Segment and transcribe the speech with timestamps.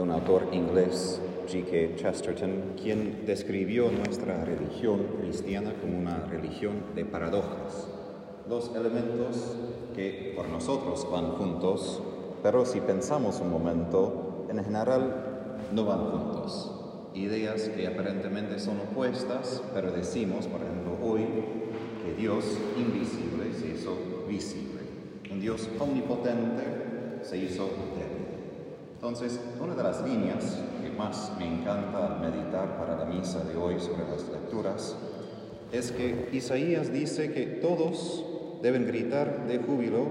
[0.00, 1.96] un autor inglés, G.K.
[1.96, 7.88] Chesterton, quien describió nuestra religión cristiana como una religión de paradojas.
[8.48, 9.54] Dos elementos
[9.94, 12.02] que por nosotros van juntos,
[12.42, 16.72] pero si pensamos un momento, en general no van juntos.
[17.14, 21.26] Ideas que aparentemente son opuestas, pero decimos, por ejemplo, hoy,
[22.02, 22.44] que Dios
[22.78, 23.94] invisible se hizo
[24.26, 24.80] visible.
[25.30, 26.62] Un Dios omnipotente
[27.22, 28.21] se hizo débil.
[29.02, 33.80] Entonces, una de las líneas que más me encanta meditar para la misa de hoy
[33.80, 34.96] sobre las lecturas
[35.72, 38.24] es que Isaías dice que todos
[38.62, 40.06] deben gritar de júbilo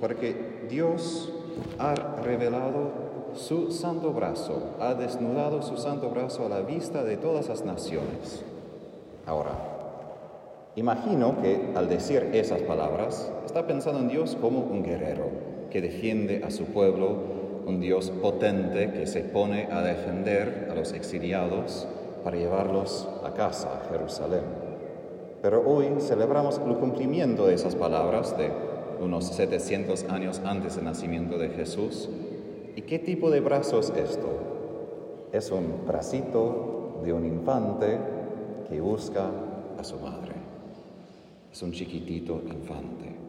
[0.00, 1.32] porque Dios
[1.80, 7.48] ha revelado su santo brazo, ha desnudado su santo brazo a la vista de todas
[7.48, 8.44] las naciones.
[9.26, 9.58] Ahora,
[10.76, 15.30] imagino que al decir esas palabras está pensando en Dios como un guerrero
[15.72, 20.92] que defiende a su pueblo un Dios potente que se pone a defender a los
[20.92, 21.86] exiliados
[22.22, 24.44] para llevarlos a casa, a Jerusalén.
[25.42, 28.50] Pero hoy celebramos el cumplimiento de esas palabras de
[29.00, 32.08] unos 700 años antes del nacimiento de Jesús.
[32.76, 34.28] ¿Y qué tipo de brazo es esto?
[35.32, 37.98] Es un bracito de un infante
[38.68, 39.30] que busca
[39.78, 40.32] a su madre.
[41.52, 43.23] Es un chiquitito infante.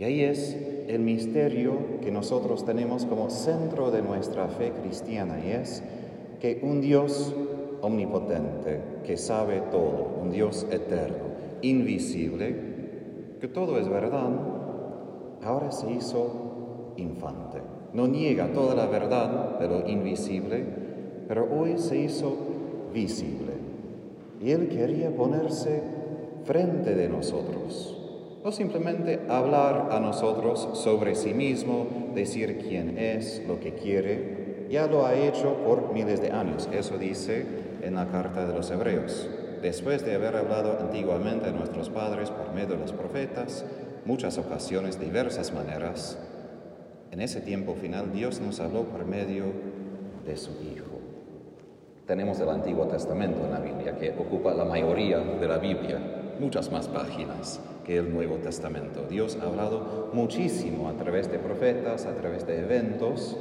[0.00, 0.56] Y ahí es
[0.88, 5.82] el misterio que nosotros tenemos como centro de nuestra fe cristiana, y es
[6.40, 7.34] que un Dios
[7.82, 11.26] omnipotente, que sabe todo, un Dios eterno,
[11.60, 12.56] invisible,
[13.42, 14.30] que todo es verdad,
[15.42, 17.58] ahora se hizo infante.
[17.92, 20.64] No niega toda la verdad de lo invisible,
[21.28, 22.38] pero hoy se hizo
[22.94, 23.52] visible.
[24.40, 25.82] Y Él quería ponerse
[26.46, 27.99] frente de nosotros
[28.42, 34.86] no simplemente hablar a nosotros sobre sí mismo, decir quién es, lo que quiere, ya
[34.86, 36.68] lo ha hecho por miles de años.
[36.72, 37.44] Eso dice
[37.82, 39.28] en la carta de los Hebreos.
[39.60, 43.66] Después de haber hablado antiguamente a nuestros padres por medio de los profetas,
[44.06, 46.18] muchas ocasiones, diversas maneras,
[47.10, 49.44] en ese tiempo final Dios nos habló por medio
[50.24, 50.86] de su Hijo.
[52.06, 55.98] Tenemos el Antiguo Testamento en la Biblia, que ocupa la mayoría de la Biblia,
[56.40, 57.60] muchas más páginas
[57.96, 59.04] el Nuevo Testamento.
[59.08, 63.36] Dios ha hablado muchísimo a través de profetas, a través de eventos,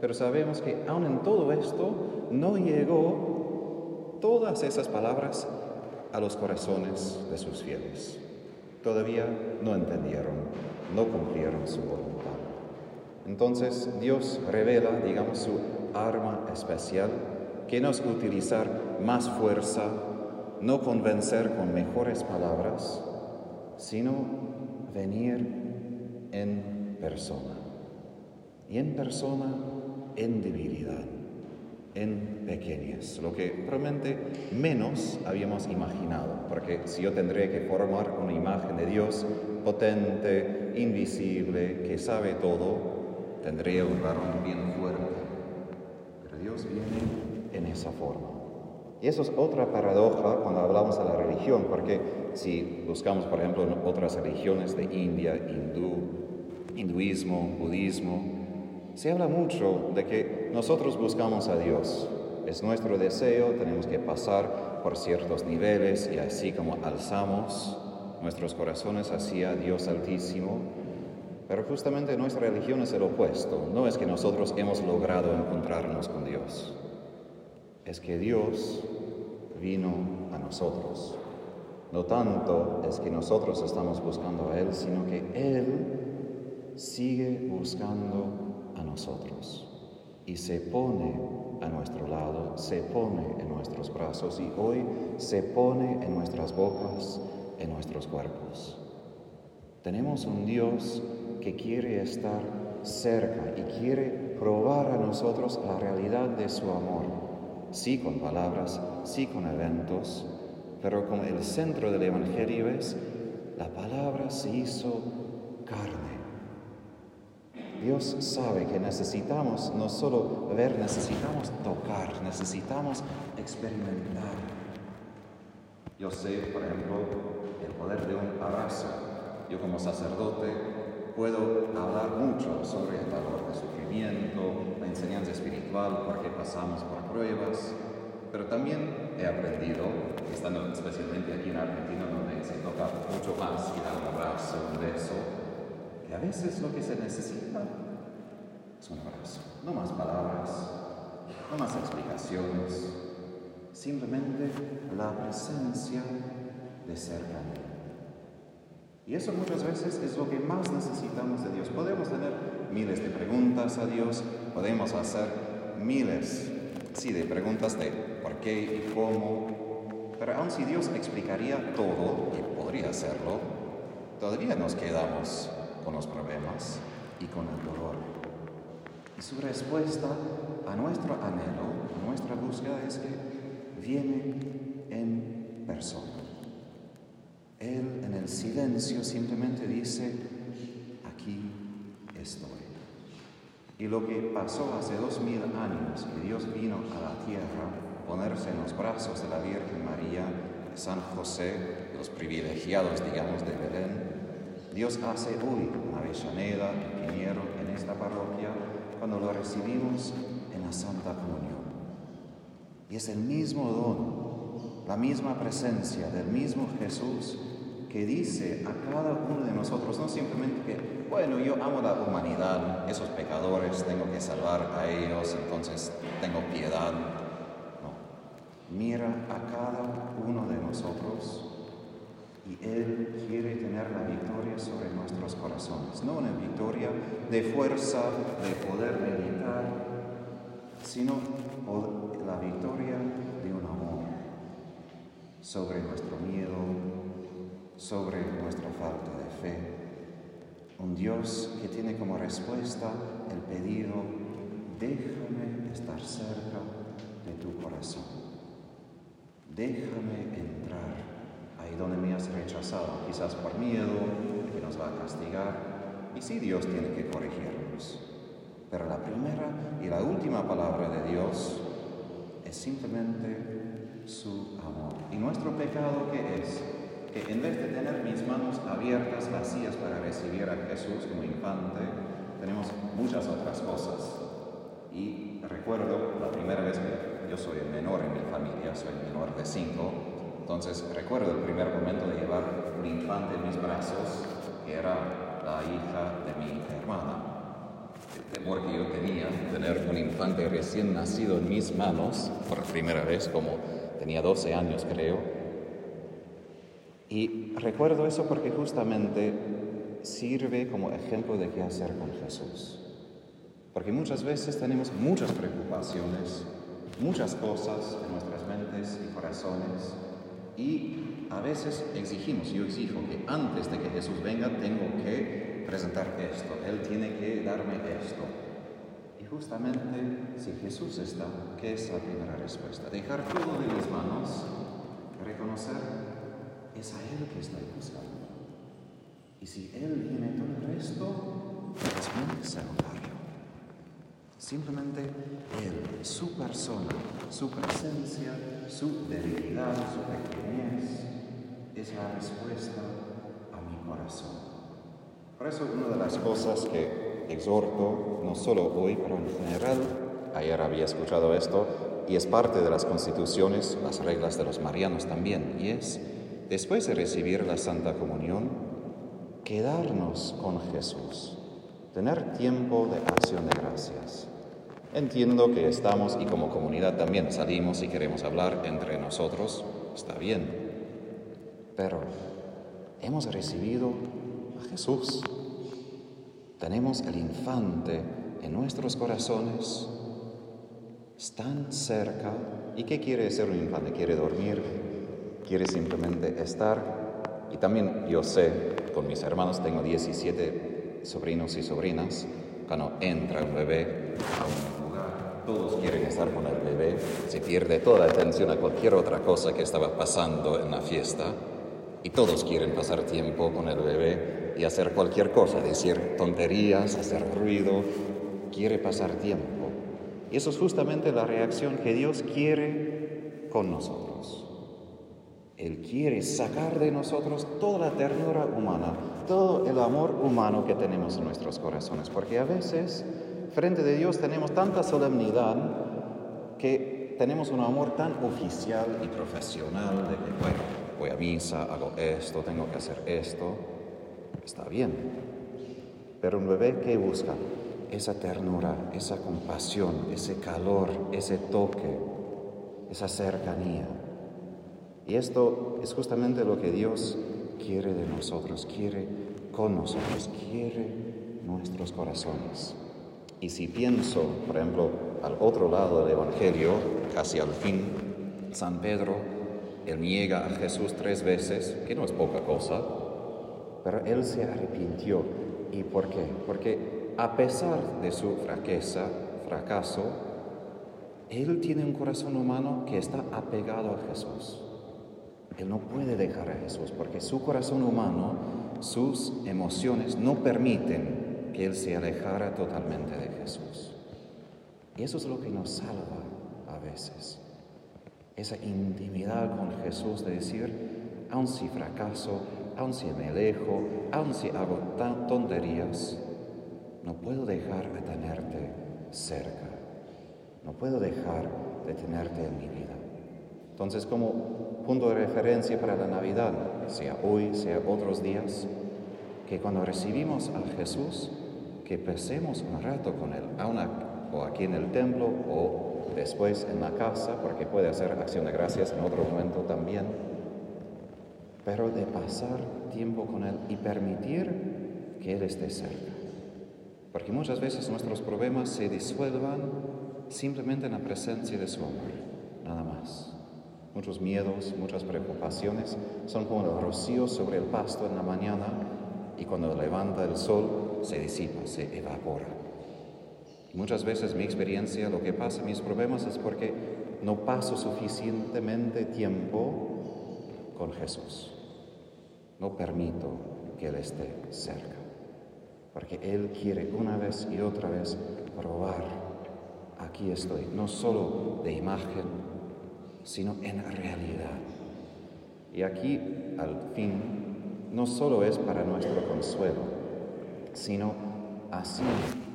[0.00, 5.46] pero sabemos que aún en todo esto no llegó todas esas palabras
[6.12, 8.18] a los corazones de sus fieles.
[8.82, 9.26] Todavía
[9.62, 10.34] no entendieron,
[10.94, 12.12] no cumplieron su voluntad.
[13.26, 15.60] Entonces Dios revela, digamos, su
[15.94, 17.10] arma especial,
[17.68, 18.66] que no es utilizar
[19.00, 19.84] más fuerza,
[20.60, 23.04] no convencer con mejores palabras,
[23.82, 24.14] sino
[24.94, 27.56] venir en persona.
[28.68, 29.52] Y en persona,
[30.14, 31.04] en debilidad,
[31.94, 34.16] en pequeñez, lo que probablemente
[34.52, 39.26] menos habíamos imaginado, porque si yo tendré que formar una imagen de Dios
[39.64, 45.02] potente, invisible, que sabe todo, tendría un varón bien fuerte.
[46.22, 48.30] Pero Dios viene en esa forma.
[49.02, 53.64] Y eso es otra paradoja cuando hablamos de la religión, porque si buscamos, por ejemplo,
[53.64, 55.96] en otras religiones de India, hindú,
[56.76, 58.22] hinduismo, budismo,
[58.94, 62.08] se habla mucho de que nosotros buscamos a Dios.
[62.46, 67.78] Es nuestro deseo, tenemos que pasar por ciertos niveles y así como alzamos
[68.22, 70.58] nuestros corazones hacia Dios Altísimo.
[71.48, 73.68] Pero justamente nuestra religión es el opuesto.
[73.72, 76.74] No es que nosotros hemos logrado encontrarnos con Dios.
[77.84, 78.82] Es que Dios
[79.60, 79.92] vino
[80.32, 81.18] a nosotros.
[81.92, 88.82] No tanto es que nosotros estamos buscando a Él, sino que Él sigue buscando a
[88.82, 89.68] nosotros
[90.24, 91.20] y se pone
[91.60, 94.82] a nuestro lado, se pone en nuestros brazos y hoy
[95.18, 97.20] se pone en nuestras bocas,
[97.58, 98.78] en nuestros cuerpos.
[99.82, 101.02] Tenemos un Dios
[101.42, 102.40] que quiere estar
[102.82, 107.04] cerca y quiere probar a nosotros la realidad de su amor,
[107.70, 110.24] sí con palabras, sí con eventos,
[110.82, 112.96] pero como el centro del Evangelio es,
[113.56, 115.00] la palabra se hizo
[115.64, 116.12] carne.
[117.82, 123.02] Dios sabe que necesitamos no solo ver, necesitamos tocar, necesitamos
[123.38, 124.34] experimentar.
[125.98, 126.96] Yo sé, por ejemplo,
[127.64, 128.86] el poder de un abrazo.
[129.48, 130.52] Yo como sacerdote
[131.14, 137.74] puedo hablar mucho sobre el valor del sufrimiento, la enseñanza espiritual, porque pasamos por pruebas,
[138.32, 139.84] pero también he aprendido,
[140.32, 144.80] estando especialmente aquí en Argentina, donde se toca mucho más que dar un abrazo, un
[144.80, 145.14] beso,
[146.06, 147.62] que a veces lo que se necesita
[148.80, 149.40] es un abrazo.
[149.64, 150.50] No más palabras,
[151.50, 152.92] no más explicaciones,
[153.72, 154.50] simplemente
[154.96, 156.02] la presencia
[156.86, 157.72] de cercanía.
[159.06, 161.68] Y eso muchas veces es lo que más necesitamos de Dios.
[161.68, 162.32] Podemos tener
[162.72, 164.22] miles de preguntas a Dios,
[164.54, 165.28] podemos hacer
[165.78, 166.50] miles,
[166.94, 169.46] sí, de preguntas de por qué y cómo,
[170.18, 173.40] pero aun si Dios explicaría todo, y podría hacerlo,
[174.20, 175.50] todavía nos quedamos
[175.84, 176.78] con los problemas
[177.20, 177.96] y con el dolor.
[179.18, 180.08] Y su respuesta
[180.66, 184.34] a nuestro anhelo, a nuestra búsqueda es que viene
[184.90, 186.22] en persona.
[187.60, 190.14] Él en el silencio simplemente dice,
[191.04, 191.50] aquí
[192.20, 192.48] estoy.
[193.78, 198.50] Y lo que pasó hace dos mil años, que Dios vino a la tierra, ponerse
[198.50, 200.26] en los brazos de la Virgen María,
[200.70, 204.12] de San José, los privilegiados, digamos, de Belén,
[204.74, 208.50] Dios hace hoy en Avellaneda, en Piñero, en esta parroquia,
[208.98, 210.12] cuando lo recibimos
[210.54, 211.62] en la Santa Comunión.
[212.90, 217.38] Y es el mismo don, la misma presencia del mismo Jesús
[217.88, 222.90] que dice a cada uno de nosotros, no simplemente que, bueno, yo amo la humanidad,
[222.90, 226.92] esos pecadores, tengo que salvar a ellos, entonces tengo piedad.
[228.72, 231.52] Mira a cada uno de nosotros
[232.48, 236.02] y Él quiere tener la victoria sobre nuestros corazones.
[236.02, 236.88] No una victoria
[237.30, 238.02] de fuerza,
[238.42, 239.64] de poder meditar,
[240.82, 241.14] sino
[242.26, 242.96] la victoria
[243.44, 244.04] de un amor
[245.40, 246.56] sobre nuestro miedo,
[247.76, 249.58] sobre nuestra falta de fe.
[250.78, 252.92] Un Dios que tiene como respuesta
[253.30, 253.94] el pedido,
[254.78, 256.60] déjame estar cerca
[257.24, 258.11] de tu corazón.
[259.54, 260.96] Déjame entrar
[261.60, 263.98] ahí donde me has rechazado, quizás por miedo
[264.50, 265.72] que nos va a castigar.
[266.16, 268.00] Y sí, Dios tiene que corregirnos.
[268.70, 271.60] Pero la primera y la última palabra de Dios
[272.46, 274.94] es simplemente su amor.
[275.10, 276.64] ¿Y nuestro pecado qué es?
[277.12, 281.80] Que en vez de tener mis manos abiertas, vacías para recibir a Jesús como infante,
[282.40, 284.18] tenemos muchas otras cosas.
[284.94, 289.10] Y recuerdo la primera vez que yo soy el menor en mi familia, soy el
[289.10, 289.90] menor de cinco,
[290.38, 292.44] entonces recuerdo el primer momento de llevar
[292.78, 294.26] un infante en mis brazos,
[294.66, 297.22] que era la hija de mi hermana.
[298.14, 303.02] El temor que yo tenía, tener un infante recién nacido en mis manos, por primera
[303.02, 303.56] vez, como
[303.98, 305.18] tenía 12 años creo.
[307.08, 309.32] Y recuerdo eso porque justamente
[310.02, 312.78] sirve como ejemplo de qué hacer con Jesús.
[313.72, 316.44] Porque muchas veces tenemos muchas preocupaciones,
[317.00, 319.94] muchas cosas en nuestras mentes y corazones,
[320.56, 326.06] y a veces exigimos, yo exijo que antes de que Jesús venga tengo que presentar
[326.20, 328.22] esto, Él tiene que darme esto.
[329.20, 329.80] Y justamente
[330.36, 331.24] si Jesús está,
[331.58, 332.90] ¿qué es la primera respuesta?
[332.90, 334.44] Dejar todo de mis manos,
[335.24, 335.76] reconocer,
[336.78, 338.10] es a Él que estoy buscando.
[339.40, 342.91] Y si Él tiene todo el resto, es muy secundario.
[344.52, 346.90] Simplemente Él, su persona,
[347.30, 348.34] su presencia,
[348.68, 350.90] su debilidad, su pequeñez,
[351.74, 352.82] es la respuesta
[353.50, 354.36] a mi corazón.
[355.38, 359.78] Por eso una de las cosas que exhorto, no solo hoy, pero en general,
[360.34, 365.06] ayer había escuchado esto, y es parte de las constituciones, las reglas de los marianos
[365.06, 365.98] también, y es,
[366.50, 368.50] después de recibir la Santa Comunión,
[369.44, 371.38] quedarnos con Jesús,
[371.94, 374.28] tener tiempo de acción de gracias
[374.94, 380.46] Entiendo que estamos y como comunidad también salimos y queremos hablar entre nosotros, está bien,
[381.74, 382.00] pero
[383.00, 383.90] hemos recibido
[384.60, 385.22] a Jesús.
[386.58, 388.02] Tenemos el infante
[388.42, 389.88] en nuestros corazones,
[391.16, 392.34] están cerca.
[392.76, 393.92] ¿Y qué quiere ser un infante?
[393.92, 394.62] ¿Quiere dormir?
[395.48, 397.48] ¿Quiere simplemente estar?
[397.50, 402.26] Y también yo sé, con mis hermanos tengo 17 sobrinos y sobrinas,
[402.68, 404.71] cuando entra un bebé a un
[405.46, 406.96] todos quieren estar con el bebé,
[407.28, 411.26] se pierde toda atención a cualquier otra cosa que estaba pasando en la fiesta
[412.02, 417.24] y todos quieren pasar tiempo con el bebé y hacer cualquier cosa, decir tonterías, hacer
[417.34, 417.82] ruido,
[418.52, 419.70] quiere pasar tiempo.
[420.30, 424.48] Y eso es justamente la reacción que Dios quiere con nosotros.
[425.56, 428.94] Él quiere sacar de nosotros toda la ternura humana,
[429.28, 433.04] todo el amor humano que tenemos en nuestros corazones, porque a veces
[433.54, 435.56] frente de Dios tenemos tanta solemnidad
[436.58, 440.58] que tenemos un amor tan oficial y profesional de que, bueno,
[440.98, 443.54] voy a misa, hago esto, tengo que hacer esto.
[444.44, 444.92] Está bien.
[446.20, 447.34] Pero un bebé, ¿qué busca?
[447.92, 451.98] esa ternura, esa compasión, ese calor, ese toque,
[452.90, 453.86] esa cercanía.
[455.06, 457.18] Y esto es justamente lo que Dios
[457.64, 459.06] quiere de nosotros, quiere
[459.52, 460.88] con nosotros, quiere
[461.44, 462.74] nuestros corazones.
[463.42, 466.74] Y si pienso, por ejemplo, al otro lado del Evangelio,
[467.12, 467.82] casi al fin,
[468.52, 469.16] San Pedro,
[469.84, 472.80] él niega a Jesús tres veces, que no es poca cosa,
[473.82, 475.24] pero él se arrepintió.
[475.72, 476.24] ¿Y por qué?
[476.46, 479.08] Porque a pesar de su fraqueza,
[479.48, 480.04] fracaso,
[481.28, 484.62] él tiene un corazón humano que está apegado a Jesús.
[485.58, 488.36] Él no puede dejar a Jesús porque su corazón humano,
[488.78, 491.21] sus emociones no permiten
[491.52, 493.92] que Él se alejara totalmente de Jesús.
[494.96, 496.22] Y eso es lo que nos salva
[496.68, 497.40] a veces.
[498.36, 502.40] Esa intimidad con Jesús de decir, aun si fracaso,
[502.76, 504.78] aun si me alejo, aun si hago
[505.28, 506.18] tonterías,
[507.04, 508.70] no puedo dejar de tenerte
[509.10, 509.68] cerca.
[510.64, 511.50] No puedo dejar
[511.86, 512.94] de tenerte en mi vida.
[513.70, 516.52] Entonces, como punto de referencia para la Navidad,
[516.86, 518.68] sea hoy, sea otros días,
[519.48, 521.30] que cuando recibimos a Jesús,
[521.92, 523.42] que pasemos un rato con Él,
[524.32, 528.52] o aquí en el templo o después en la casa, porque puede hacer acción de
[528.52, 530.06] gracias en otro momento también,
[531.66, 532.60] pero de pasar
[532.94, 536.12] tiempo con Él y permitir que Él esté cerca.
[537.12, 539.60] Porque muchas veces nuestros problemas se disuelvan
[540.30, 542.10] simplemente en la presencia de su amor,
[542.64, 543.36] nada más.
[543.94, 549.01] Muchos miedos, muchas preocupaciones son como el rocío sobre el pasto en la mañana
[549.38, 552.46] y cuando levanta el sol se disipa, se evapora.
[553.74, 556.72] muchas veces mi experiencia, lo que pasa, mis problemas es porque
[557.22, 561.52] no paso suficientemente tiempo con Jesús.
[562.58, 564.96] No permito que Él esté cerca.
[565.94, 568.16] Porque Él quiere una vez y otra vez
[568.56, 569.04] probar,
[569.98, 572.24] aquí estoy, no solo de imagen,
[573.24, 574.58] sino en realidad.
[575.72, 576.20] Y aquí,
[576.58, 577.41] al fin,
[577.92, 579.82] no solo es para nuestro consuelo,
[580.72, 581.12] sino
[581.70, 582.02] así,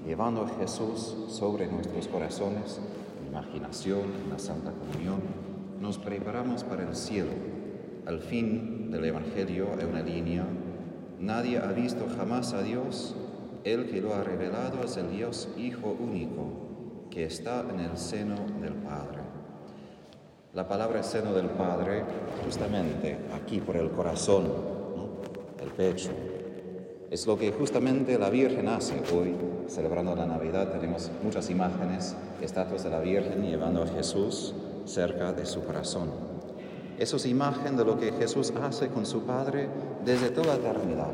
[0.05, 2.79] llevando a Jesús sobre nuestros corazones,
[3.27, 5.21] imaginación, en la Santa Comunión,
[5.79, 7.31] nos preparamos para el cielo.
[8.07, 10.43] Al fin del Evangelio hay una línea,
[11.19, 13.15] nadie ha visto jamás a Dios,
[13.63, 16.45] el que lo ha revelado es el Dios Hijo único,
[17.11, 19.19] que está en el seno del Padre.
[20.53, 22.03] La palabra seno del Padre,
[22.43, 24.76] justamente aquí por el corazón,
[25.77, 26.09] el pecho,
[27.09, 29.33] es lo que justamente la Virgen hace hoy,
[29.67, 30.71] celebrando la Navidad.
[30.71, 34.53] Tenemos muchas imágenes, estatuas de la Virgen llevando a Jesús
[34.85, 36.09] cerca de su corazón.
[36.99, 39.69] Eso es imagen de lo que Jesús hace con su Padre
[40.03, 41.13] desde toda eternidad.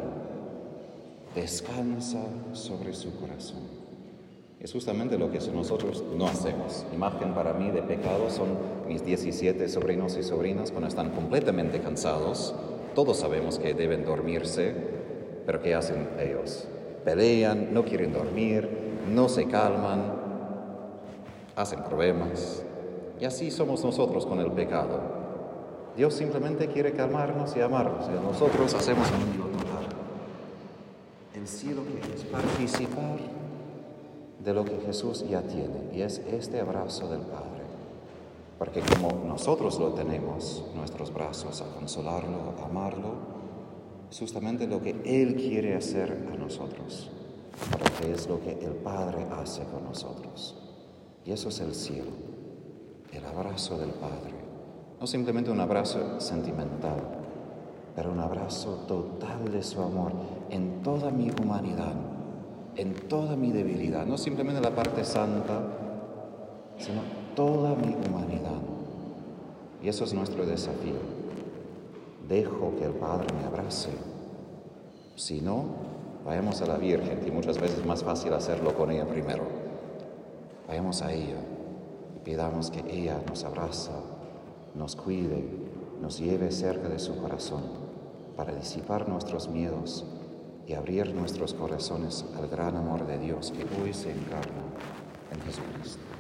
[1.36, 3.84] Descansa sobre su corazón.
[4.60, 6.86] Es justamente lo que nosotros no hacemos.
[6.93, 8.48] Imagen para mí de pecado son
[8.88, 12.55] mis 17 sobrinos y sobrinas cuando están completamente cansados.
[12.95, 14.73] Todos sabemos que deben dormirse,
[15.45, 16.67] pero ¿qué hacen ellos?
[17.03, 18.69] Pelean, no quieren dormir,
[19.12, 20.13] no se calman,
[21.55, 22.63] hacen problemas.
[23.19, 25.01] Y así somos nosotros con el pecado.
[25.95, 29.85] Dios simplemente quiere calmarnos y amarnos, y nosotros hacemos un total.
[31.35, 33.19] El cielo que es participar
[34.39, 37.52] de lo que Jesús ya tiene, y es este abrazo del Padre.
[38.57, 43.33] Porque como nosotros lo tenemos, nuestros brazos a consolarlo, a amarlo,
[44.19, 47.10] justamente lo que Él quiere hacer a nosotros,
[47.72, 50.55] porque es lo que el Padre hace con nosotros.
[51.25, 52.12] Y eso es el cielo,
[53.12, 54.33] el abrazo del Padre.
[55.00, 57.01] No simplemente un abrazo sentimental,
[57.95, 60.13] pero un abrazo total de su amor
[60.50, 61.93] en toda mi humanidad,
[62.75, 65.62] en toda mi debilidad, no simplemente la parte santa,
[66.77, 68.61] sino toda mi humanidad.
[69.81, 71.23] Y eso es nuestro desafío
[72.27, 73.91] dejo que el Padre me abrace.
[75.15, 75.65] Si no,
[76.25, 79.43] vayamos a la Virgen, y muchas veces es más fácil hacerlo con ella primero.
[80.67, 81.37] Vayamos a ella
[82.15, 83.99] y pidamos que ella nos abraza,
[84.73, 85.45] nos cuide,
[86.01, 87.61] nos lleve cerca de su corazón
[88.35, 90.05] para disipar nuestros miedos
[90.65, 94.63] y abrir nuestros corazones al gran amor de Dios que hoy se encarna
[95.31, 96.12] en Jesucristo.